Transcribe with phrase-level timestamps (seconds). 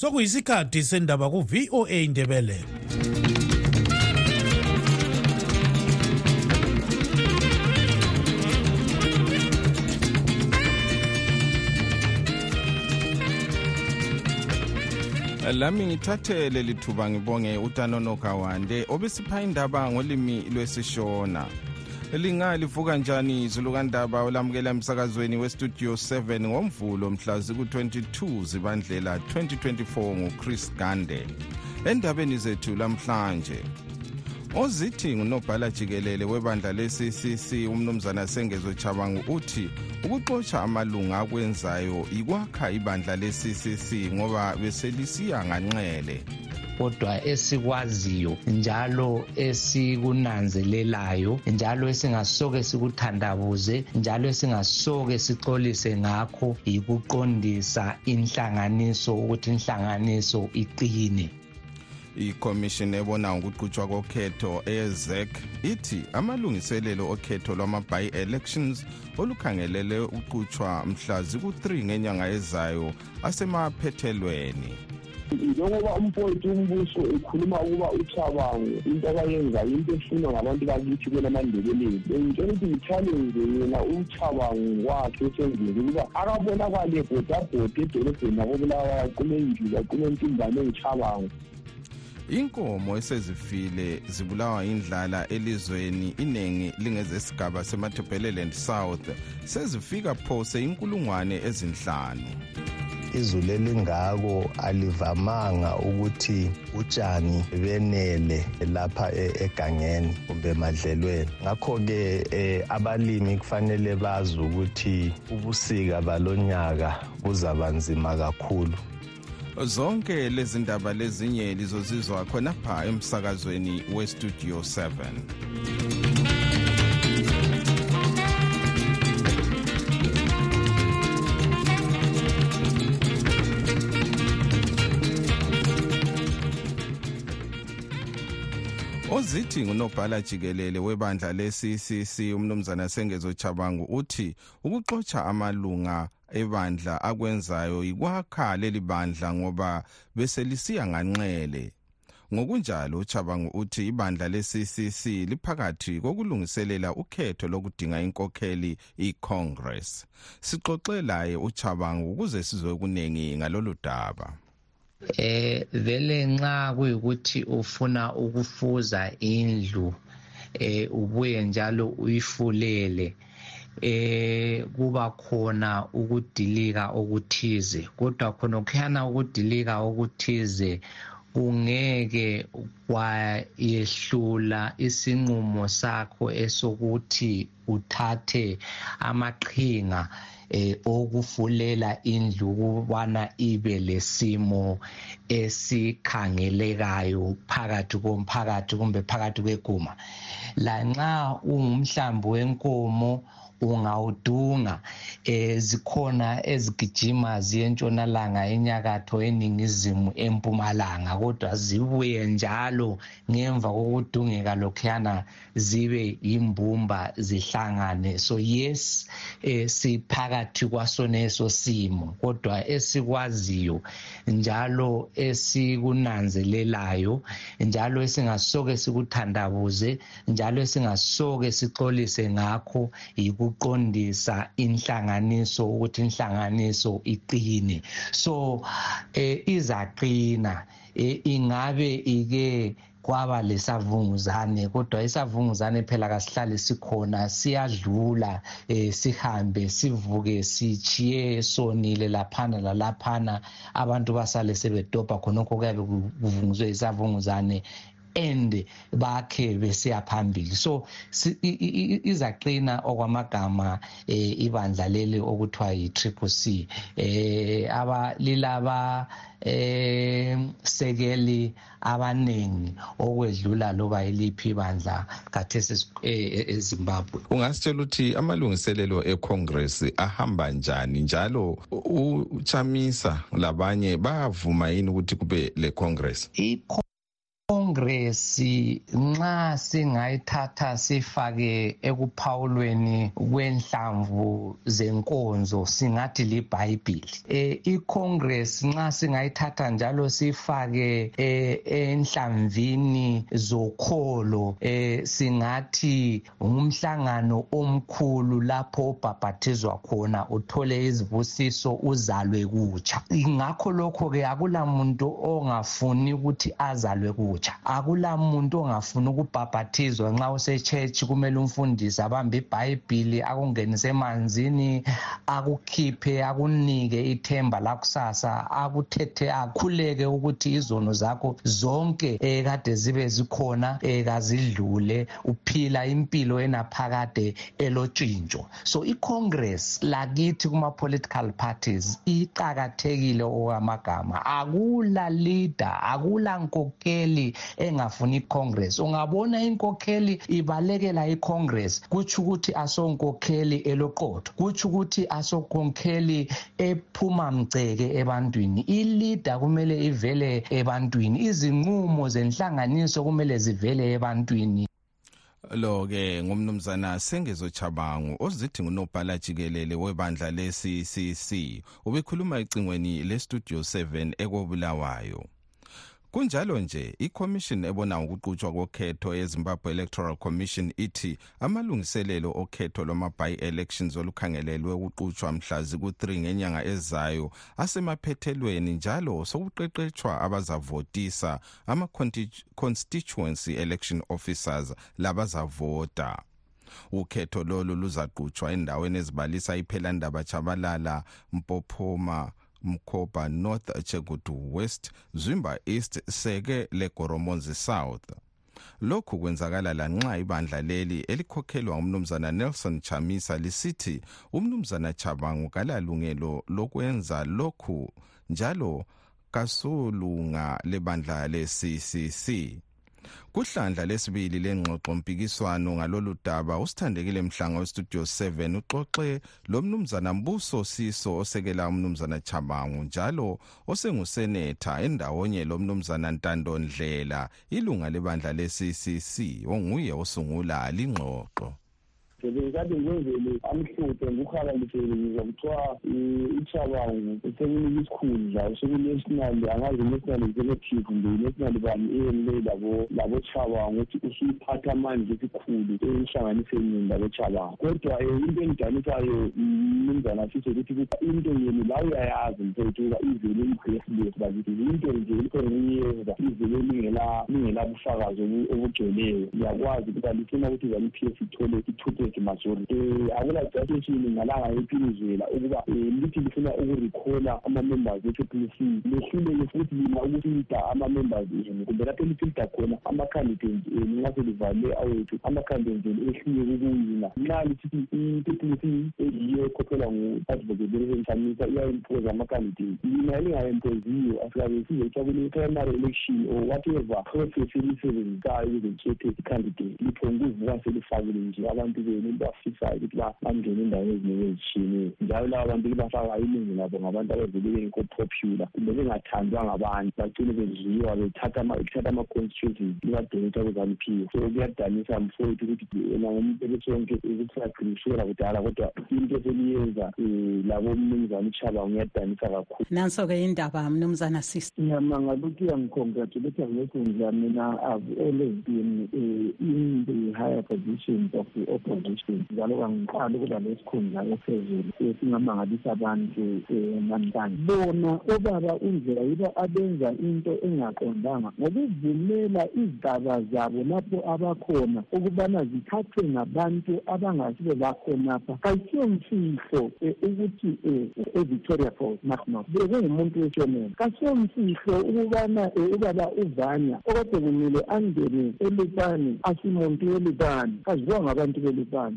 [0.00, 2.58] sokuyisikhathi sendaba ku-voa indebele
[15.52, 21.67] lami ngithathe leli thuba ngibonge utanonoka wande obesipha indaba ngolimi lwesishona.
[22.12, 31.26] Lingalivuka njani izulu kandaba olamukela emsakazweni westudio 7 ngomvulo mhla ziku-22 zibandlela 2024 nguchris gande.
[31.84, 33.64] Endabeni zethu lamhlanje
[34.54, 39.70] ozithi ngunobhala jikelele webandla le-ccc umnumzana sengezo chabangu uthi
[40.04, 46.24] ukuxotsha amalunga akwenzayo ikwakha ibandla le-ccc ngoba beselisiya nganxele.
[46.78, 60.40] Kodwa esikwaziyo njalo esikunanzelelayo njalo esingasoke sikuthandabuze njalo esingasoke sixolise ngakho yikuqondisa inhlanganiso ukuthi inhlanganiso
[60.62, 61.28] iqine.
[62.18, 65.30] Ikhomishini ebona ngokuqhutshwa kokhetho eyezec
[65.62, 68.84] ithi amalungiselelo okhetho lwama-bi-elections
[69.18, 72.92] olukhangelele uqhutshwa mhla ziku-3 ngenyanga ezayo
[73.22, 74.72] asemaphethelweni.
[75.36, 82.66] Njengoba umfowethu umbuso ekhuluma ukuba uchabango into abayenzayo into efunwa ngabantu bakithi kwelamandebeleni bengitshela ukuthi
[82.66, 91.30] ngithalenze yena uchabango wakhe esenzile ukuba akabonakale bhodabhoda edolobheni lakobulawayo aqume njulu aqume ntimbane engichabango
[92.30, 99.08] inkomo esezifile zibulawa indlala elizweni iningi lingezesigaba semathebheleland south
[99.44, 102.28] sezifika phose inkulungwane ezinhlanu
[103.14, 114.38] izulu elingako alivamanga ukuthi utshani benele lapha egangeni kumbe emadlelweni ngakho-ke eh, abalimi kufanele bazi
[114.38, 118.74] ukuthi ubusika balonyaka buzaba nzima kakhulu.
[119.64, 124.88] Zonke lezi ndaba lezinye lizozizwa khonapha emsakazweni westudio 7
[139.28, 144.34] ozithi ngunobhala jikelele webandla le-ccc umnumzana sengezo chabangu uthi
[144.64, 149.84] ukuxotsha amalunga ebandla akwenzayo ikwakha leli bandla ngoba
[150.16, 151.72] beselisiya nganxele.
[152.34, 160.06] Ngokunjalo uchabangu uthi ibandla le-ccc liphakathi kokulungiselela ukhetho lokudinga inkokheli icongress.
[160.40, 164.32] Sixoxe laye uchabangu ukuze sizwe kuningi ngalolu daba
[165.16, 169.88] eh vele nxa kuyikuthi ufuna ukufuza indlu
[170.66, 173.06] eh ubuye njalo uyifulele.
[173.80, 175.70] Eh kuba khona
[176.00, 177.80] ukudilika okuthize.
[177.96, 180.80] Kodwa khona kukhana ukudilika okuthize
[181.32, 182.46] kungeke
[182.86, 188.58] kwayehlula isinqumo sakho esokuthi uthathe
[189.08, 190.02] amaqhinga.
[190.50, 194.78] Eh okufulela indlu kubana ibe lesimo
[195.28, 199.96] esikhangelekayo phakathi komphakathi kumbe phakathi kweguma.
[200.56, 203.22] Lanxa ungumhlambi wenkomo
[203.60, 204.80] ungawudunga.
[205.24, 212.98] Eh zikhona ezigijima ziyentshonalanga enyakatho eningizimu empumalanga kodwa zibuye njalo
[213.30, 215.24] ngemva kokudungeka lokhuyana
[215.54, 218.18] zibe yimbumba zihlangane.
[218.18, 219.06] So yes
[219.42, 223.80] eh siphakathi kwasoneso simo kodwa esikwaziyo
[224.26, 227.22] njalo esikunanzelelayo
[227.60, 229.98] njalo esingasoke sikuthandabuze
[230.28, 232.90] njalo esingasoke sixolise ngakho
[233.48, 237.82] yikuqondisa inhlanganiso ukuthi inhlanganiso iqine.
[238.12, 238.62] So
[239.14, 249.68] eh izaqina eh, ingabe ike kwaba lesavunguzane kodwa isavunguzane phela kasihlale sikhona siyadlula eh sihambe
[249.68, 253.40] sivuke sichiye sonile laphana lalaphana.
[253.74, 255.82] Abantu basale sebedobha khonokho kuyabe
[256.20, 257.62] kuvunguzwe isavunguzane
[258.16, 260.54] and bakhe besiya phambili.
[260.54, 266.68] So izaqina okwamagama eh ibandla leli okuthiwa yi-triple c.
[266.96, 269.06] Eh aba lilaba
[269.40, 277.20] eh sekeli abaningi okwedlula loba iliphi ibandla kathesi eZimbabwe.
[277.30, 281.00] Ungasitshela ukuthi amalungiselelo eCongress ahamba njani?
[281.00, 281.58] Njalo
[282.30, 286.30] uchamisa labanye bayavuma yini ukuthi kube le Congress
[287.78, 288.40] icongress
[288.92, 301.60] nxa singayithatha sifake ekuphawulweni kwenhlamvu zenkonzo singathi libhayibhili eh icongress nxa singayithatha njalo sifake eh,
[301.64, 313.02] enhlamvini zokholo eh singathi ngumhlangano omkhulu lapho obhabhathizwa khona uthole izibusiso uzalwe kutsha.
[313.28, 317.52] Ngakho lokho ke akula muntu ongafuni ukuthi azalwe kutsha.
[317.68, 324.82] Akula muntu ongafuni ukubhabhathizwa nxa use-church kumele umfundisi abambe ibhayibhili akungenise emanzini
[325.26, 335.86] akukhiphe akunike ithemba lakusasa akuthethe akhuleke ukuthi izono zakho zonke ekade zibe zikhona ekazidlule uphila
[335.86, 344.16] impilo enaphakade elotshintsho so icongress lakithi kuma-political parties iqakathekile okwamagama.
[344.26, 348.78] Akula leader akula nkokeli engafuni icongress.
[348.78, 356.28] Ungabona inkokheli ibalekela icongress kutsho ukuthi asonkokheli eloqotho kutsho ukuthi asonkokheli
[356.58, 358.60] ephuma mgceke ebantwini.
[358.60, 361.16] Ileader kumele ivele ebantwini.
[361.28, 364.68] Izinqumo zenhlanganiso kumele zivele ebantwini.
[365.50, 371.28] Lo ke ngumnumzana sengezo chabangu ozithi ngunobhala jikelele webandla le-ccc
[371.86, 375.24] ubekhuluma ecingweni le-studio 7 ekobulawayo.
[376.10, 385.32] Kunjalo nje ikhomishini ebona ngokuqutshwa kokhetho yezimbabwe electoral commission ithi amalungiselelo okhetho lwama-by-elections olukhangelelwe ukuqutshwa
[385.32, 396.22] mhla ziku-3 ngenyanga ezayo asemaphethelweni njalo sokuqeqetshwa abazavotisa ama-constituency election officers labazavota.
[396.92, 402.32] Ukhetho lolu luzaqutshwa endaweni ezibalisa iphelandaba chabalala mpophoma
[402.68, 408.08] mkhoba north chegudu west zwimba east seke legoromonzi south.
[408.80, 414.00] Lokhu kwenzakala lanxa ibandla leli elikhokhelwa umnumzana nelson chamisa lisithi
[414.32, 417.92] umnumzana chabangu kalalungelo lokwenza lokhu
[418.30, 418.84] njalo
[419.30, 422.26] kasolunga lebandla le-ccc
[423.32, 431.16] kuhlandla lesibili lengxoxo mpikiswano ngalolu daba usithandekile mhlanga westudio 7 uxoxe lo mnumzana mbuso siso
[431.16, 439.14] osekela umnumzana chabangu njalo osengusenetha endawonye lo mnumzana ntando ndlela ilunga lebandla le-ccc
[439.46, 441.67] onguye osungula lingxoxo.
[442.22, 445.78] Bekade ngikwenzele amhlophe ngikuhalalisele ngizwa kuthiwa
[446.40, 452.42] ichabangu sekunika isikhundla sekunational angazi national executive kumbe national bani eyemle
[452.96, 461.30] labochabangu ukuthi usuyiphatha manje esikhulu ehlanganiseni labochabangu kodwa um into engidanisayo mnumzana sise ukuthi into
[461.30, 466.58] yenu la uyayazi mfethu ukuba ivele i-breathless bakithi into nje likho ngikuyenza ivele
[467.28, 468.22] lingelabufakazi
[468.52, 469.28] obugcweleyo.
[469.36, 475.28] Ngiyakwazi ukuba lifuna ukuthi zani-p f ithole ithuphe security majority um akula justification ngalanga ephilizela
[475.28, 478.64] ukuba um lithi lifuna ukurikhola ama-members e-triple c.
[478.84, 485.18] Lehluleke futhi lina ukufilda ama-members enu kumbe lapho elifilda khona ama-candidates enu nxa selivale awethu
[485.22, 488.62] ama-candidates enu ehluleke ukuyina nxa lisithi i-triple c
[488.98, 492.78] eyiyo ekhokhelwa ngu-advocate iya-impose ama-candidates.
[492.84, 494.14] Lina elinga-impoziyo
[494.94, 502.18] kule-primary election or whatever process eliyisebenzisayo ukuze likhethe i-candidate liphonge ukuvuka selifakile nje abantu benu
[502.18, 504.90] bafisayo ukuthi bangene endaweni eziningi ezitshiyeneyo.
[505.00, 510.96] Njalo laba bantu libafaka iningi labo ngabantu abavele bengekho popular kumbe bengathandwa ngabantu bacine bedliwa
[510.96, 511.40] bethatha
[511.88, 519.92] ama-constituencies libadonetha kuzaniphiwe so kuyadanisa mfowethu ukuthi yena ngumuntu ebesonke ukusaqinisela kudala kodwa into eseliyenza
[519.98, 522.66] um labo mnumzane uchaba ngiyadanisa kakhulu.
[522.70, 530.18] Nanso-ke indaba mnumzana sisi ngiyamangala ukuthi uyangicongratulate ngekhundla mina i've always been uh, in the
[530.18, 531.87] higher positions of the opposition
[532.32, 534.70] njalo kangiqala ukuba lesikhundla ephezulu
[535.74, 536.24] abantu
[536.88, 546.02] namhlanje bona obaba indlela yibo abenza into engaqondanga ngokuvumela izigaba zabo lapho abakhona ukubana zithathwe
[546.08, 549.62] ngabantu abangasibo bakhonapha kayisiyo mfihlo
[550.08, 552.44] ukuthi um evictoria falls national.
[552.48, 553.74] Bekungumuntu weshonela.
[553.76, 558.32] Kasiyo mfihlo ukubana ubaba uvanya okade kumele angene
[559.22, 559.84] asimuntu
[561.02, 561.40] ngabantu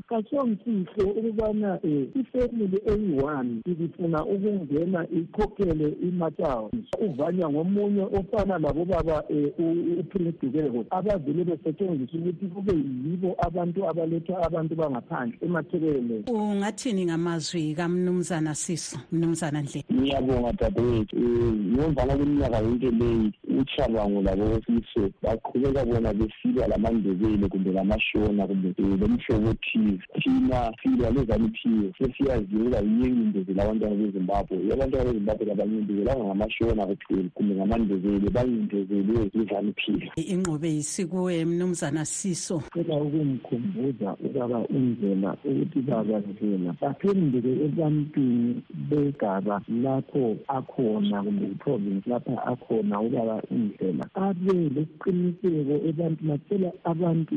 [0.09, 6.71] kasiyo mfihlo ukubana um ifamily eyi-one ibifuna ukungena ikhokhele imatshawo
[7.05, 14.75] uvanya ngomunye ofana labobaba um uprince dukeko abavele besetshenziswa ukuthi kube yibo abantu abaletha abantu
[14.75, 23.31] bangaphandle emathekeleleni ungathini ngamazwi kamnumzana siso mnumzana ndlela ngiyabonga dadewethu um ngomvana kweminyaka yonke leyi
[23.59, 32.67] uchabango labosiso baqhubeka bona besilwa lamandebele kumbe lamashona kumbe lomhlobo othize thina silwa lezaniphiwe sesiyaziwe
[32.67, 34.57] uba yinyengindezela abantwana bezimbabwe.
[34.73, 42.63] Abantwana bezimbabwe labanyendezelanga ngamashona kuphela kumbe ngamandebele banyendezelwe yizaniphiwe inqobe yisikuwe mnumzana siso.
[42.73, 52.45] Cela ukumkhumbuza ubaba indlela ukuthi baba ndlela baphenduke ebantwini begaba lapho akhona kumbe iprovince lapha
[52.45, 57.33] akhona ubaba indlela abe lesiqiniseko ebantwini atshela abantu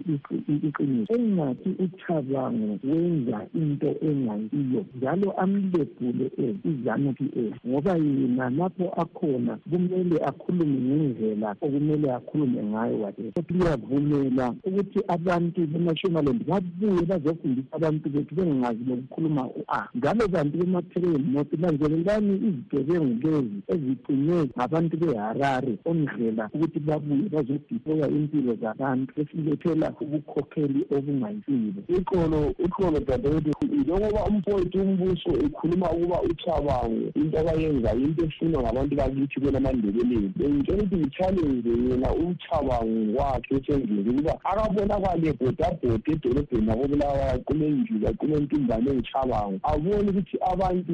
[0.67, 1.15] iqiniso.
[1.15, 6.27] Engathi uchabango wenza into engayiyo njalo amlebhule
[6.65, 13.67] izanu p a ngoba yena lapho akhona kumele akhulume ngendlela okumele akhulume ngayo whatever kodwa
[13.67, 19.89] uyavumela ukuthi abantu bemashonaland babuye bazofundisa abantu bethu bengazi lokukhuluma u-a.
[19.95, 25.79] Njalo bantu bemathekeni nothi nanzelelani izigebengu lezi ezigcinwe ngabantu beharare?
[25.95, 35.31] Ondlela ukuthi babuye bazodiploya impilo zabantu besilethela ubukhokheli obungayisilo iqolo iqolo dadewethu njengoba umfowethu umbuso
[35.45, 43.19] ekhuluma ukuba uchabango into abayenzayo into efunwa ngabantu bakithi kwelamandebeleni bengitshela ukuthi ngitshallenge yena uchabango
[43.19, 50.93] wakhe esendlini ukuba akabonakale bhodabhoda edolobheni lakobulawayo aqume njulu aqume ntumbane engichabango abone ukuthi abantu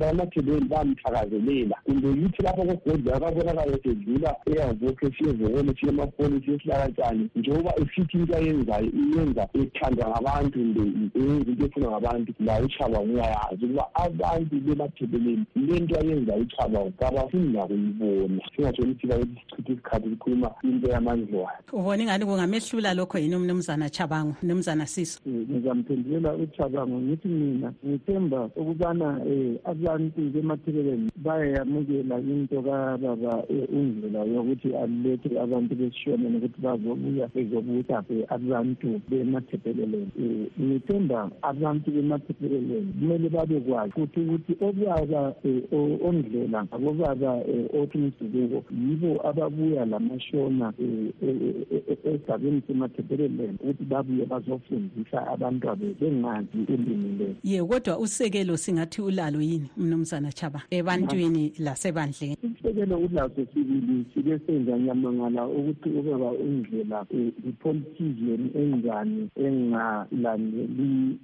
[0.00, 1.76] bamathebeni bamthakazelela.
[1.84, 8.90] Kumbe yithi lapho kogodla akabonakale sedlula eyavokho esiyevokole siye emafoni siyesilakatshani njengoba esithi into ayenzayo
[9.02, 10.82] iyenza ethandwa ngabantu kumbe
[11.18, 17.52] eyenza into efunwa ngabantu layo uchabango uyayazi ukuba abantu bemathebeleni le nto ayenzayo uchabango kabafuni
[17.52, 24.36] nakuyibona singatshoni ukuthi bayesichitha isikhathi sikhuluma into yamandlwane ubona ingani kungamehlula lokho yini umnumzana chabango
[24.42, 34.24] mnumzana siso ngizamphendulela uchabango ngithi mina ngithemba ukubana um abantu bemathebeleni bayayamukela into kababa indlela
[34.24, 43.92] yokuthi alethe abantu besishoneni ukuthi bazobuya bezobusa abantu bemathebeleleni um ngithemba abantu bemathebeleleni kumele babekwazi
[43.92, 45.34] futhi ukuthi obaba
[46.08, 47.32] ondlela abobaba
[47.80, 50.72] othi umsukuko yibo ababuya lamashona
[52.04, 59.68] esigabeni semathebeleleni ukuthi babuye bazofundisa abantwana bengazi ulimi lelo ye kodwa usekelo singathi ulalo yini
[59.76, 62.36] mnumzana chaba ebantwini lasebandleni?
[62.42, 67.06] Isisekelo ulaso sibili sike senza nyamangala ukuthi ubaba indlela
[67.48, 71.18] i-politician enjani engalandeli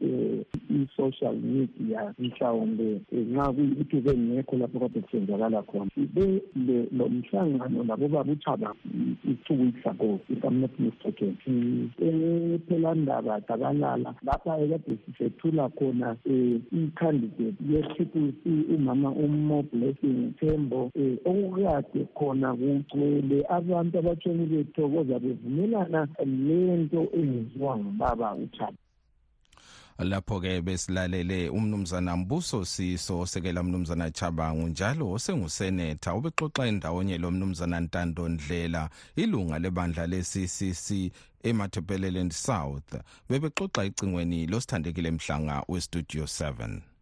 [0.71, 5.91] i-social media mhlawumbe nxa kuyikuthi bengekho lapho kade kusenzakala khona.
[5.95, 6.43] Sibe
[6.93, 8.75] lo mhlangano labobaba uchaba
[9.31, 11.37] i-two weeks ago if i'm not mistaken
[11.99, 21.19] ephelandaba dabalala lapha ekade sisethula khona um i-candidate ye-triple c umama umo blessing thembo um
[21.25, 28.79] okukade khona kugcwele abantu abatshoni bethokoza bevumelana lento eyenziwa ngubaba uchaba
[29.99, 38.29] lapho-ke besilalele umnumzana mbuso siso osekela umnumzana chabangu njalo osengusenetha ubexoxa endawonye lo mnumzana ntando
[38.29, 41.13] ndlela ilunga lebandla le-ccc
[41.45, 42.91] emathepeleland south.
[43.29, 46.94] Bebexoxa ecingweni losithandekile mhlanga westudio 7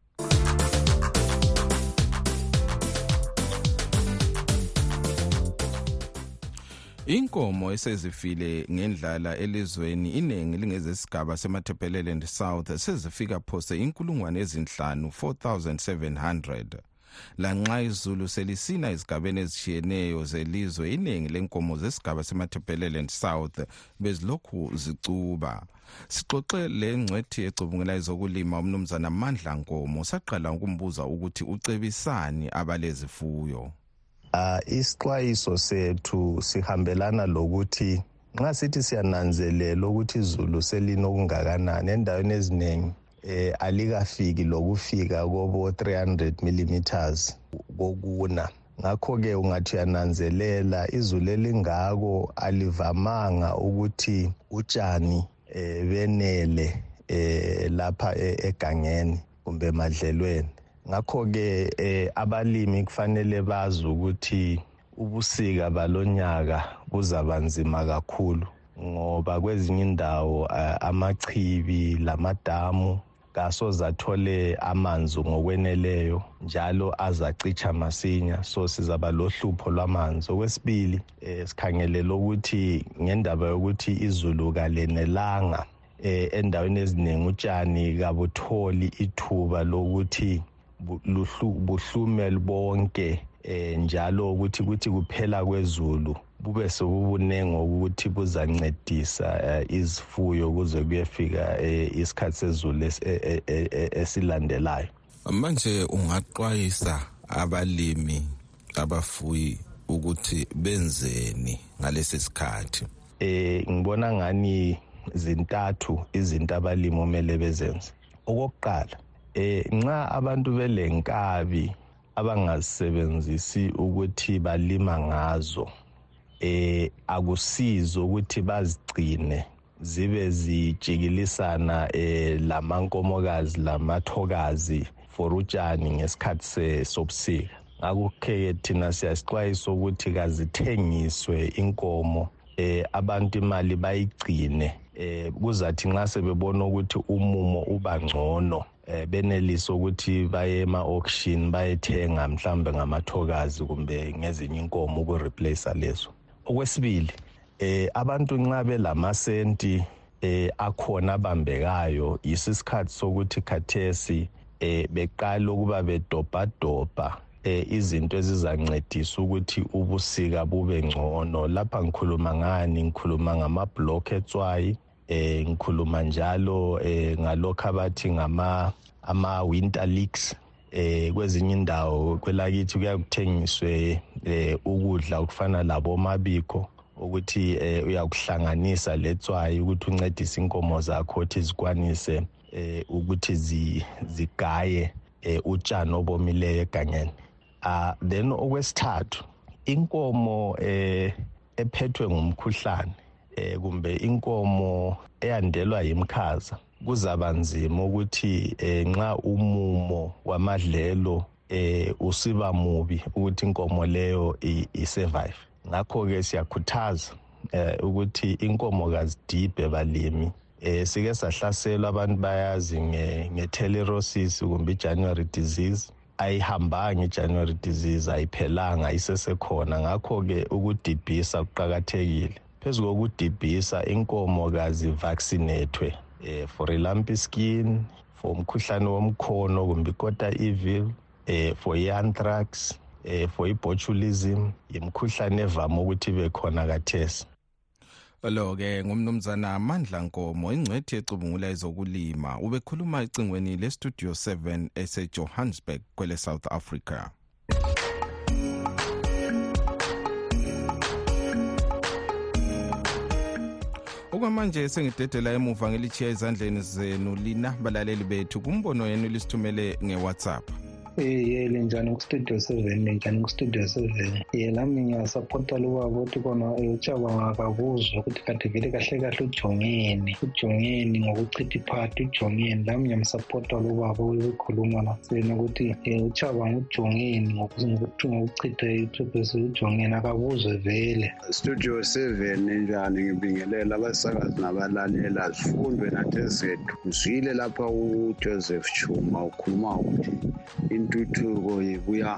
[7.06, 16.64] inkomo esezifile ngendlala elizweni iningi lingezesigaba semathepeleland south sezifika phose inkulungwane ezinhlanu 4700
[17.38, 23.58] lanxa izulu selisina ezigabeni ezishiyeneyo zelizwe iningi lenkomo zesigaba semathepeleland south
[24.00, 25.62] bezilokhu zicuba.
[26.08, 33.72] Sixoxe le ngcwethi ecubungela ezokulima umnumzana mandla nkomo saqala ukumbuza ukuthi ucebisani abalezifuyo
[34.34, 38.02] uh, isixwayiso sethu sihambelana lokuthi
[38.34, 42.90] nxa sithi siyananzelela ukuthi izulu selina okungakanani endaweni eziningi
[43.22, 47.36] eh alikafiki lokufika kobo 300 millimeters
[47.78, 48.48] kokuna.
[48.80, 55.24] Ngakho-ke ungathi uyananzelela izulu elingako alivamanga ukuthi utshani
[55.54, 58.14] eh benele eh lapha
[58.48, 60.48] egangeni kumbe emadlelweni.
[60.88, 64.60] Ngakho-ke eh abalimi kufanele bazi ukuthi
[64.96, 66.58] ubusika balonyaka
[66.90, 68.46] buzaba nzima kakhulu
[68.82, 70.46] ngoba kwezinye indawo
[70.80, 73.00] amachibi lamadamu
[73.32, 78.44] kasoze athole amanzi ngokweneleyo njalo azacitsha masinya.
[78.44, 80.32] So sizaba lohlupho lwamanzi.
[80.32, 85.64] Okwesibili eh, sikhangelela ukuthi ngendaba yokuthi izulu kalenelanga
[86.02, 90.42] eh, endaweni eziningi utshani kabutholi ithuba lokuthi
[91.66, 100.84] buhlume bonke eh njalo ukuthi kuthi kuphela kwezulu bube sobubunengi ukuthi buzancedisa uh, izifuyo kuze
[100.84, 102.92] kuyefika uh, isikhathi sezulu e,
[103.46, 104.88] e, e, esilandelayo.
[105.30, 108.26] Manje ungaxwayisa abalimi
[108.74, 109.58] abafuyi
[109.88, 112.86] ukuthi benzeni ngalesi sikhathi?
[113.20, 114.78] Eh ngibona ngani
[115.14, 117.92] zintathu izinto abalimi omele bezenze?
[118.26, 118.96] Okokuqala
[119.34, 121.72] eh nxa abantu belenkabi
[122.16, 125.68] abangazisebenzisi ukuthi balima ngazo
[126.40, 129.44] eh akusizo ukuthi bazigcine
[129.80, 137.56] zibe zijikilisana eh lamankomokazi lamathokazi for utshani ngesikhathi sobusika.
[137.80, 144.72] Ngakho-ke thina siyasixwayisa ukuthi kazithengiswe inkomo eh abantu imali bayigcine.
[144.94, 152.72] Eh kuzathi nxa sebebona ukuthi umumo uba ngcono eh benelise ukuthi baye ema-auction bayethenga mhlambe
[152.72, 156.08] ngamathokazi kumbe ngezinye inkomo ukureplace lezo.
[156.46, 157.12] Okwesibili
[157.58, 159.84] eh abantu nxa belamasenti
[160.20, 164.28] eh akhona abambekayo yiso isikhathi sokuthi khathesi
[164.60, 171.48] eh beqala ukuba bedobhadobha eh izinto ezizancedisa ukuthi ubusika bube ngcono.
[171.48, 172.84] Lapha ngikhuluma ngani?
[172.84, 174.76] Ngikhuluma ngama-block etswayi
[175.08, 178.72] eh ngikhuluma njalo eh ngalokho abathi ngama
[179.02, 180.34] ama-winter leaks
[180.70, 190.40] eh kwezinye indawo kwelakithi kuyakuthengiswe eh ukudla okufana labomabiko ukuthi eh uyakuhlanganisa letswayi ukuthi uncedise
[190.40, 193.34] inkomo zakho ukuthi zikwanise eh ukuthi
[194.14, 194.92] zigaye
[195.22, 197.10] eh utshani obomileyo egangeni.
[197.62, 199.24] Ah then okwesithathu
[199.66, 201.12] inkomo eh
[201.56, 202.92] ephethwe ngumkhuhlane
[203.36, 213.02] eh kumbe inkomo eyandelwa yimkhaza kuzaba nzima ukuthi eh nxa umumo wamadlelo eh usiba mubi
[213.16, 214.36] ukuthi inkomo leyo
[214.72, 215.34] isurvive.
[215.68, 217.12] Ngakho ke siyakhuthaza
[217.52, 220.32] eh ukuthi inkomo kazidibhe balimi.
[220.60, 225.92] Eh sike sahlaselwa abantu bayazi nge-telerosis kumbe i-january disease.
[226.18, 229.80] Ayihambanga i-january disease ayiphelanga isesekhona.
[229.80, 232.34] Ngakho-ke ukudibhisa kuqakathekile.
[232.60, 237.84] Phezu kokudibhisa inkomo kazivaccinethwe eh for ilumpy skin
[238.22, 240.90] for umkhuhlane womkhono kumbe ikota evil
[241.26, 247.26] eh for i-anthrax eh for i-botulism imkhuhlane evame ukuthi ibe khona kathesi.
[248.22, 256.46] Lo ke ngumnumzana Mandla Nkomo ingcwethi ecubungula ezokulima ubekhuluma ecingweni lestudio 7 eseJohannesburg kwele South
[256.52, 257.10] Africa.
[264.22, 268.40] Okwamanje sengidedela emuva ngelichiya ezandleni zenu lina balaleli bethu.
[268.40, 274.22] Kumbono yenu lisithumele ngewhatsapp ye linjani kustudio seven linjani kustudio seven?
[274.32, 281.00] Ye lami ngiyasapota lubaba ukuthi kona ucabanga kabuzwa ukuthi kade vele kahle kahle ujongeni ujongeni
[281.00, 285.74] ngokuchitha iphati ujongeni lami ngiyamsapota lubaba ukukhuluma la sena ukuthi
[286.06, 291.12] ucabanga ujongeni ngokuchitha ithobhesi ujongeni akabuzwe vele.
[291.30, 300.10] Studio seven njani ngibingelela abasakazi nabalalela zifundwe nathe zethu ngizwile lapha ujoseph chuma ukhuluma ukuthi
[300.82, 302.12] intuthuko ibuya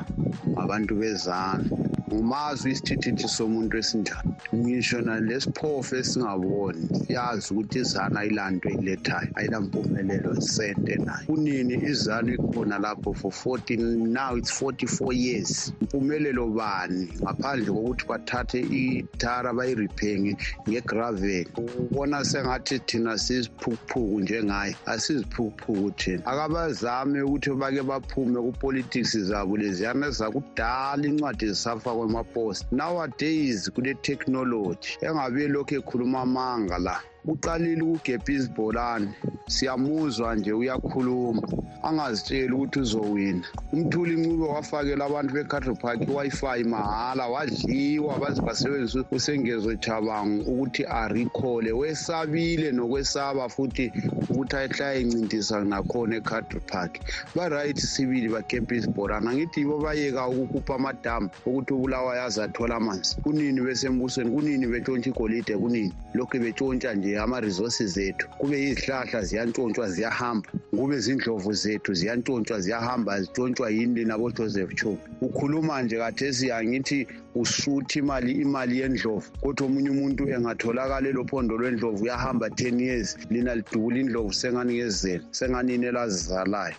[0.52, 1.64] ngabantu bezana
[2.08, 4.32] ngumazwi isithithi somuntu esinjani?
[4.54, 11.26] Ngisho nalesiphofu esingaboni siyazi ukuthi izana ayilanto eyilethayo ayilampumelelo sente nayo.
[11.26, 13.78] Kunini izana ikhona lapho for 14
[14.12, 15.72] now it's 44 years.
[15.82, 17.08] Mpumelelo bani?
[17.22, 20.36] Ngaphandle kokuthi bathathe ithara bayiriphenge
[20.68, 21.46] ngegravel.
[21.56, 26.26] Ubona sengathi thina siziphukuphuku njengaye asiziphukuphuku thina.
[26.26, 35.74] Akabazame ukuthi bake baphume kupolitics zabo leziyana zakudala incwadi zisafakwa kwemapost nowadays kule-technology engabe lokhu
[35.74, 39.08] ekhuluma amanga la uqalile ukugebha izibholane.
[39.48, 41.42] Siyamuzwa nje uyakhuluma.
[41.84, 43.46] Angazitsheli ukuthi uzowina.
[43.72, 51.72] Umthuli ncube wafakela abantu be-cattle park i-wi-fi mahhala wadliwa baze basebenzisa usengezo chabango ukuthi arikhole.
[51.72, 53.92] Wesabile nokwesaba futhi
[54.30, 57.00] ukuthi ayehlala encintisa nakhona e-cattle park.
[57.34, 63.16] Ba-right sibili bakhepha izibholane angithi yibo bayeka ukukhupha amadamu ukuthi ubulawayo azathola amanzi.
[63.22, 64.30] Kunini besembusweni?
[64.30, 65.56] Kunini betshontsha igolide?
[65.56, 65.92] Kunini?
[66.14, 68.28] Lokhu betshontsha nje ama-resources ethu.
[68.38, 70.48] Kube yizihlahla ziyantshontshwa ziyahamba.
[70.70, 77.98] Kube zindlovu zethu zethu ziyantshontshwa ziyahamba zitshontshwa yini nabojoseph chuma ukhuluma nje kathesi angithi usuthi
[77.98, 83.08] imali imali yendlovu kodwa omunye umuntu engatholakala elophondo lwendlovu uyahamba 10 years.
[83.30, 86.76] Lina lidubula indlovu senganikezela senganini elazizalayo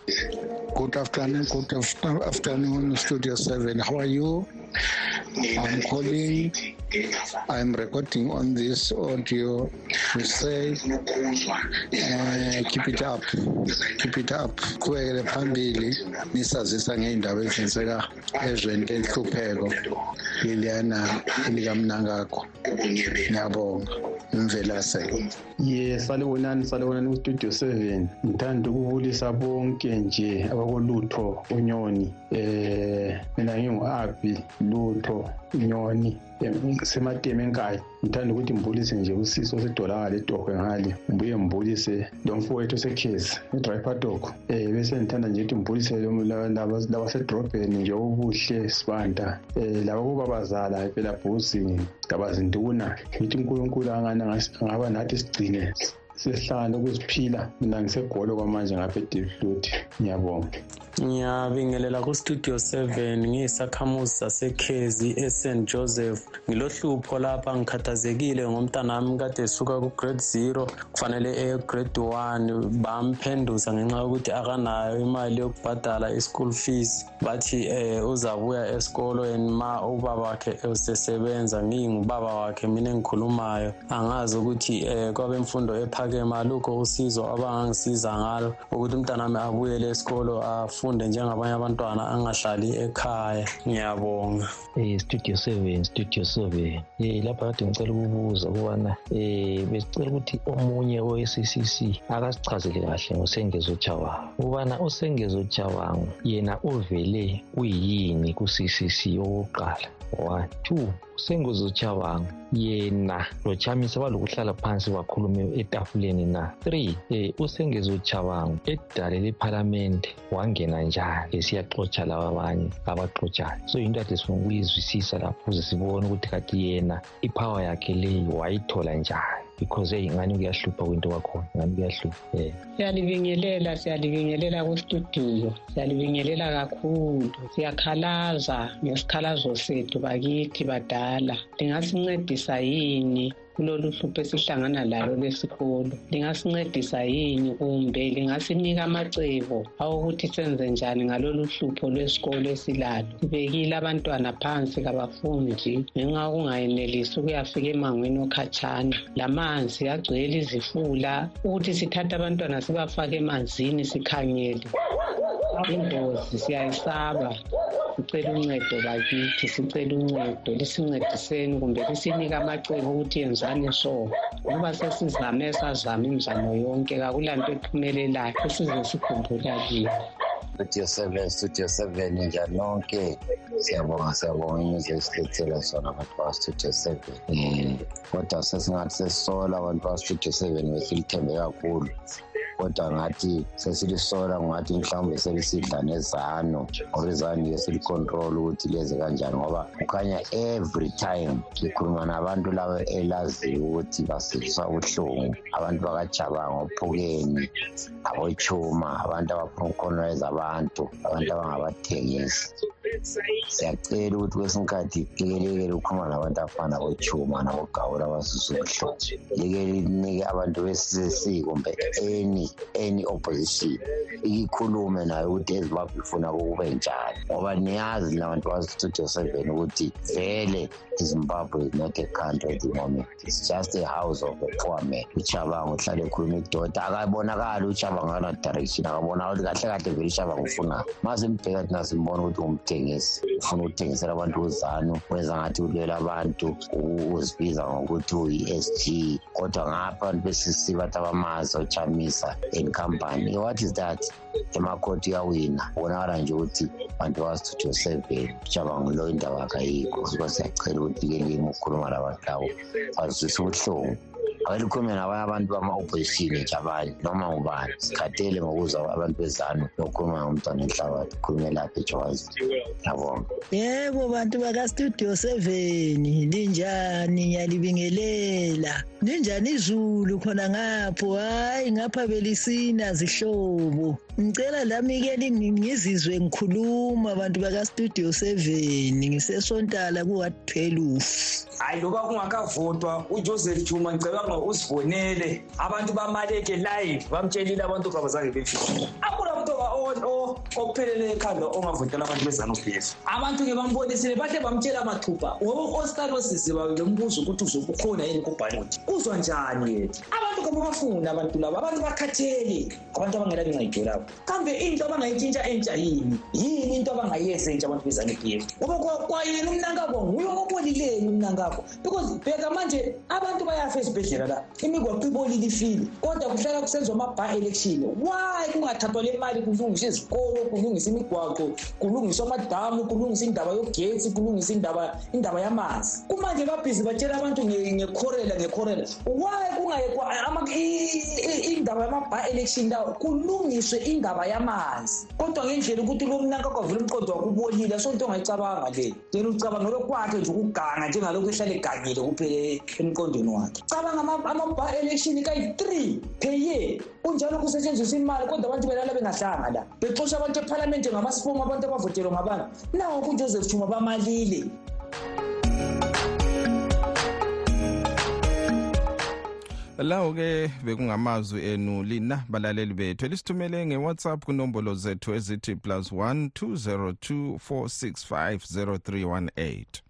[0.75, 1.71] good afternoon good
[2.31, 4.45] afternoon studio 7 how are you?
[5.38, 6.74] I'm calling
[7.49, 9.69] I'm recording on this audio.
[10.13, 13.21] To say uh, keep it up.
[13.99, 14.55] Keep it up.
[14.79, 15.97] Qhubekele phambili
[16.34, 18.08] nisazisa ngey'ndawo ezenzeka
[18.47, 19.73] ezweni lenhlupheko
[20.43, 22.45] leliyana elikamnangakho
[22.86, 23.91] ngiyabonga.
[24.34, 25.19] Imvelaselo
[25.60, 28.10] ye salibonani salibonani kustudio seven.
[28.25, 36.17] Ngithanda ukubulisa bonke nje abakolutho unyoni eh mina ngingu-abi lutho unyoni.
[36.84, 41.95] Semateme enkaya ngithanda ukuthi ngibulise nje usiso osedolakala etohwe ngale ngibuye ngibulise
[42.26, 45.93] lo mfowethu osekhezi edraipadok um bese ngithanda nje ukuthi ngibulise
[46.93, 49.39] labasedrobheni nje obuhle sibanda.
[49.56, 51.60] Um laba kubabazala phela bhuzi
[52.06, 52.88] ngabazinduna.
[53.15, 55.62] Ngithi unkulunkulu angaba nathi sigcine
[56.15, 57.39] sesihlangane ukuziphila.
[57.62, 59.63] Mina ngisegolo kwamanje ngapha edivlut
[60.00, 60.60] ngiyabonga.
[61.01, 66.21] Ngiyabingelela kustudio 7 ngiyisakhamuzi sasekhezi eSt Joseph.
[66.49, 74.31] Ngilohlupho lapha ngikhathazekile ngomntanami kade esuka ku-grade 0 kufanele eye grade 1 bamphenduza ngenxa yokuthi
[74.31, 77.05] akanayo imali yokubhadala i-school fees.
[77.21, 83.73] Bathi eh uzabuya esikolweni ma ubaba wakhe esesebenza ngiyingubaba wakhe mina engikhulumayo.
[83.89, 88.55] Angazi ukuthi eh kwabemfundo ephakeme alukho usizo abangangisiza ngalo.
[88.71, 93.45] Ukuthi umntanami abuyele esikolo afu afunde njengabanye abantwana angahlali ekhaya.
[93.67, 94.48] Ngiyabonga.
[94.78, 101.00] Eh studio 7 studio 7 eh lapha kade ngicela ukubuza ukubana eh besicela ukuthi omunye
[101.08, 101.78] we-CCC
[102.10, 109.88] akasichazele kahle ngosengezo Chabangu ukubana usengezo Chabangu yena uvele kuyini ku-CCC okokuqala?
[110.17, 110.93] One two.
[111.15, 116.51] Usengezo Chabangu yena lo chamisa balokuhlala phansi bakhulume etafuleni na?
[116.63, 123.67] Three eh usengezo Chabangu edale lephalamende wangena njani esiyaxotsha laba abanye abaxotshayo.
[123.67, 128.93] So into ade sifuna ukuyizwisisa lapho ukuze sibone ukuthi kati yena ipower yakhe leyi wayithola
[128.95, 131.47] njani because eyi ngani kuyahlupha kwinto kwakhona?
[131.57, 132.23] Ngani kuyahlupha?
[132.33, 137.31] Um siyalibingelela siyalibingelela kustudio siyalibingelela kakhulu.
[137.55, 141.37] Siyakhalaza ngesikhalazo sethu bakithi badala.
[141.59, 143.33] Lingasincedisa yini?
[143.55, 145.91] Kulolu hlupho esihlangana lalo lesikolo.
[146.11, 153.07] Lingasincedisa yini kumbe lingasinika amacebo awokuthi senze njani ngalolu hlupho lwesikolo esilalo?
[153.21, 158.95] Sibekile abantwana phansi kabafundi ngenxa yokungayenelisi ukuyafika emangweni okhatshana.
[159.15, 164.67] Lamanzi agcwele izifula ukuthi sithathe abantwana sibafake emanzini sikhangele.
[165.73, 167.31] Ingozi siyayisaba.
[167.95, 174.10] Sicela uncedo bakithi sicela uncedo lisincediseni kumbe lisinike amacebo ukuthi yenzani so
[174.49, 179.91] ngoba sesizame sazama imizamo yonke kakulanto ephumelelayo esize sikhumbula kiyo
[180.55, 183.17] studio seven studio seven njani nonke.
[183.58, 187.15] Siyabonga siyabonga inyuzi esilethela sona abantu baka-studio seven.
[187.27, 187.77] Um
[188.12, 191.89] kodwa sesingathi sesisola abantu baka-studio seven besilithembe kakhulu.
[192.57, 199.61] Kodwa ngathi sesilisola ngathi mhlawumbe selisidla nezano ngoba izano iyo silicontrol ukuthi leze kanjani ngoba
[199.79, 205.35] kukhanya every time likhuluma nabantu labo elaziyo ukuthi basizwa ubuhlungu.
[205.57, 207.49] Abantu bakajabanga ophukeni
[208.09, 212.45] abochuma abantu abafuna ukukhonweza abantu abantu abangabathengisi.
[213.55, 218.97] Siyacela ukuthi kwesinye isikhathi likelekele ukukhuluma nabantu abafana bochuma nabogawula abasusa ubuhlungu.
[219.37, 222.44] Like linike abantu be-ccc kumbe any
[222.75, 223.77] any opposition
[224.23, 227.17] ikhulume nayo ukuthi ezimbabwe ifuna kube njani.
[227.31, 230.69] Ngoba niyazi labantu bastudio seven ukuthi vele
[231.01, 233.08] izimbabwe is not a country at the moment.
[233.23, 235.03] It's just a house of a poor man.
[235.15, 240.84] Uchabanga uhlale ekhuluma idoda akabonakali uchabanga ana direction akabonakali ukuthi kahle kahle vele uchabanga ufunani
[241.03, 246.58] masimbheka thina simbona ukuthi umthengisi ufuna ukuthengisela abantu uzanu wenza ngathi ulwela abantu
[247.13, 249.19] uzibiza ngokuthi uyi-s g.
[249.34, 253.38] Kodwa ngapha abantu besisi bathi abamazi ochamisa and company.
[253.38, 254.00] What is that?
[254.54, 256.67] Emakhoti uyawina kubonakala nje ukuthi
[257.00, 260.08] bantu baka-studio seven uchabanga lo indaba akayikho.
[260.08, 262.50] So siyacela ukuthi ke limi ukukhuluma labantu labo
[262.98, 263.98] bazwisisa ubuhlungu.
[264.45, 267.73] Akalikhulume nabanye abantu bama-opposition nje abanye noma ngubani.
[267.77, 271.15] Sikhathele ngokuzwa abantu bezanu nokukhuluma ngomntwana enhlabathi.
[271.23, 272.25] Khulume lapha ejowazi.
[272.36, 276.03] Ngiyabonga yebo bantu bakastudio seven.
[276.31, 278.73] Linjani ngiyalibingelela.
[279.01, 281.17] Linjani izulu khona ngapho?
[281.17, 283.97] Hhayi ngapha belisina zihlobo.
[284.19, 288.93] Ngicela lami-ke ngizizwe ngikhuluma bantu bakastudio seven.
[289.10, 298.32] Ngisesontala ku-wat12 hayi loba kungakavotwa ujoseph juma ngicabanga usibonele abantu bamaleke live bamtshelile abantu kabazange
[298.32, 299.52] befike akula muntu
[300.56, 305.38] ophelele ekhanda ongavotela abantu bezanupf abantu-ke bambonisile bahle bamtshela amathupha.
[305.43, 311.58] Ngoba u-ostarosis lo mbuzo ukuthi uzobukhona yini kubhaloti uzwa njani yena abantu kababafuni abantu labo
[311.58, 312.71] abantu bakhathele.
[312.95, 316.19] Abantu abangelancedo labo kambe into abangayitshintsha entsha yini?
[316.34, 322.95] Yini into abangayenza entsha abantu bezanupf ngoba kwayena umnankabo nguye obolileyo umnankabo because bheka manje
[323.10, 327.83] abantu bayafa esibhedlela la imigwaqo ibolile ifile kodwa kuhlala kusenziwa ama-bar election.
[328.01, 335.01] Why kungathathwa le mali kulungiswa izikolo kulungiswa imigwaqo kulungiswa amadamu kulungiswa indaba yogetsi kulungiswa indaba
[335.13, 336.03] indaba yamanzi?
[336.07, 338.85] Kumanje babhizi batshela abantu ngekhorela ngekhorela.
[339.05, 340.05] Why kungayekwa
[341.43, 345.07] indaba yama-bar election lawo kulungiswe indaba yamanzi?
[345.17, 350.17] Kodwa ngendlela ukuthi lo mnanka kwavula umqondo wakubolile aso nto ongayicabanga le yena ucabanga lokwakhe
[350.17, 353.61] nje ukuganga njengalokhu ehlala egangile kuphele emqondweni wakhe.
[353.69, 359.65] Cabanga ama-bar election kayi-three per year kunjalo kusetshenziswa imali kodwa abantu belala bengahlanga la.
[359.82, 364.45] Bexosha abantu ephalamende ngamasifomu abantu abavotelwe ngabantu nawo kujoseph chuma bamalile.
[369.78, 377.36] Lawo ke bekungamazwi enu lina balaleli bethu elisithumele ngewhatsapp kunombolo zethu ezithi plus 1 202
[377.49, 379.85] 465 0318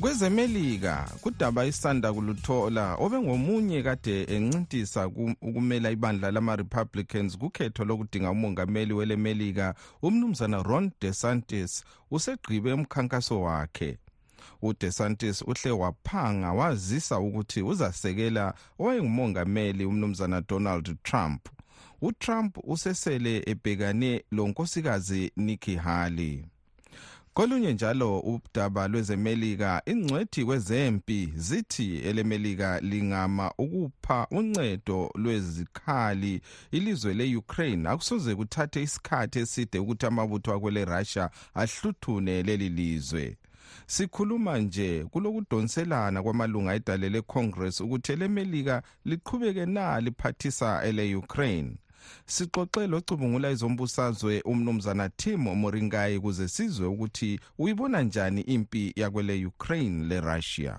[0.00, 5.06] kwezemelika kudaba isanda kuluthola obengomunye kade encintisa
[5.42, 13.98] ukumela ibandla lama-republicans kukhetho lokudinga umongameli welemelika umnumzana ron desantis usegqibe umkhankaso wakhe.
[14.62, 21.48] Udesantis uhle waphanga wazisa ukuthi uzasekela owayengumongameli umnumzana donald trump.
[22.02, 26.44] Utrump usesele ebhekane lo nkosikazi nikki haley.
[27.34, 37.88] Kolunye njalo udaba lwezemelika ingcwethi kwezempi zithi elemelika lingama ukupha uncedo lwezikhali ilizwe le-ukraine.
[37.88, 43.36] Akusoze kuthathe isikhathi eside ukuthi amabutho akwele russia ahluthune leli lizwe.
[43.86, 51.76] Sikhuluma nje kulokudonselana kwamalunga edale lecongress ukuthi elemelika liqhubeke na liphathisa ele-ukraine.
[52.26, 60.78] Sixoxe locubungula izombusazwe umnumzana tim moringayi ukuze sizwe ukuthi uyibona njani impi yakwele ukraine le-russia?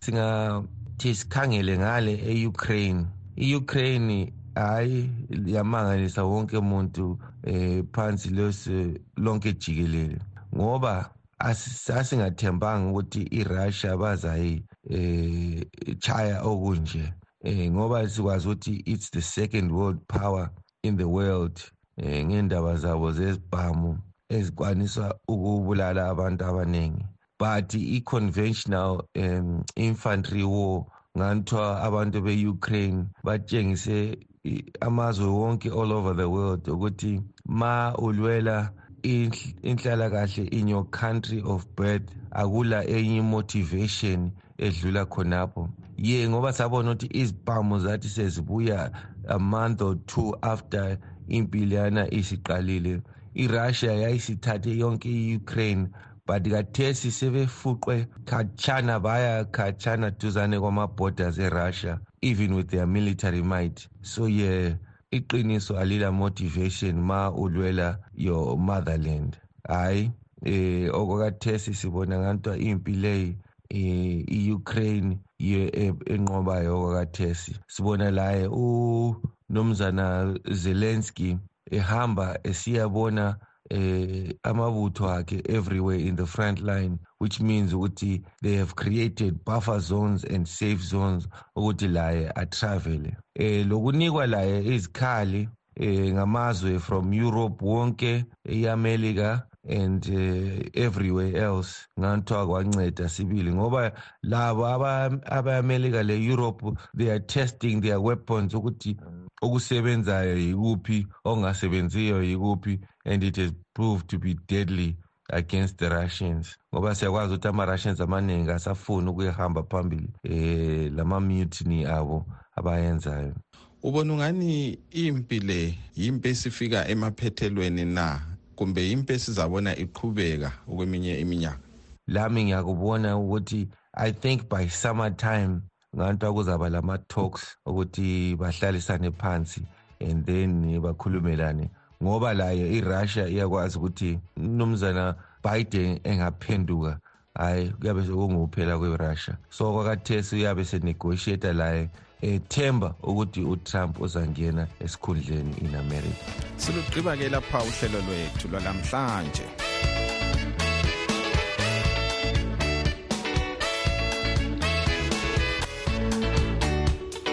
[0.00, 3.06] Singathi sikhangele ngale e-ukraine.
[3.36, 5.10] I-ukraine hayi
[5.46, 10.18] yamangalisa wonke umuntu eh phansi lose lonke jikelele.
[10.54, 15.66] Ngoba asingathembanga ukuthi iRussia bazayi eh
[15.98, 17.12] chaya okunje.
[17.44, 20.50] Eh ngoba sikwazi ukuthi it's the second world power.
[20.84, 21.60] In the world
[21.96, 27.04] eh ngendaba zabo zezibhamu ezikwanisa ukubulala abantu abaningi.
[27.38, 30.86] But i-conventional um, infantry war
[31.18, 34.18] nganthiwa abantu be-ukraine batshengise
[34.80, 38.70] amazwe wonke all over the world ukuthi ma ulwela
[39.02, 45.68] inhlalakahle in your country of birth akula enye motivation edlula khonapho.
[45.96, 48.90] Ye ngoba sabona ukuthi izibhamu zathi sezibuya
[49.28, 53.02] a month or two after impilo yana isiqalile
[53.34, 55.88] irussia yayisithathe yonke i-ukraine
[56.26, 63.86] but kathesi sebefuqwe khatshana baya khatshana duzane kwama-borders erussia even with their military might.
[64.02, 64.74] So ye yeah,
[65.12, 69.36] iqiniso alila motivation ma ulwela your motherland.
[69.68, 70.12] Hayi
[70.46, 73.36] eh okwakathesi sibona ngantwa impi leyi
[73.70, 75.18] i-Ukraine
[76.14, 80.06] enqobayo okwakathesi sibona laye unomzana
[80.62, 81.38] Zelensky
[81.70, 83.36] ehamba esiyabona
[83.70, 89.80] eh amabutho akhe everywhere in the front line which means ukuthi they have created buffer
[89.80, 97.64] zones and safe zones ukuthi laye atravel eh lokunikwa laye izikhali eh ngamazwe from Europe
[97.64, 101.86] wonke eAmerica and uh, everywhere else.
[102.00, 104.66] Ngathiwa kwanceda sibili ngoba labo
[105.26, 108.96] abayamelika le-europe they are testing their weapons ukuthi
[109.42, 114.96] okusebenzayo yikuphi okungasebenziyo yikuphi and it has proved to be deadly
[115.30, 116.56] against the russians.
[116.74, 123.34] Ngoba siyakwazi ukuthi ama-russians amaningi asafuni ukuyahamba phambili eh lama-mutiny abo abayenzayo.
[123.82, 128.33] Ubona ungani impi le yimpi esifika emaphethelweni na?
[128.56, 131.58] Kumbe yimpi esizabona iqhubeka okweminye iminyaka?
[132.06, 135.60] Lami ngiyakubona ukuthi i think by summer time
[135.96, 139.62] nganto kuzaba lama-talks ukuthi bahlalisane phansi
[140.00, 141.70] and then bakhulumelane.
[142.02, 145.14] Ngoba layo irussia iyakwazi ukuthi umnumzana
[145.44, 146.98] biden engaphenduka
[147.34, 149.36] hhayi kuyabe sekungukuphela kwerussia.
[149.50, 151.90] So kwakathesi uyabe senegotiata laye
[152.24, 156.24] ethemba ukuthi utrump uzangena esikhundleni in america.
[156.56, 159.46] Silugqiba ke lapha uhlelo lwethu lwalamhlanje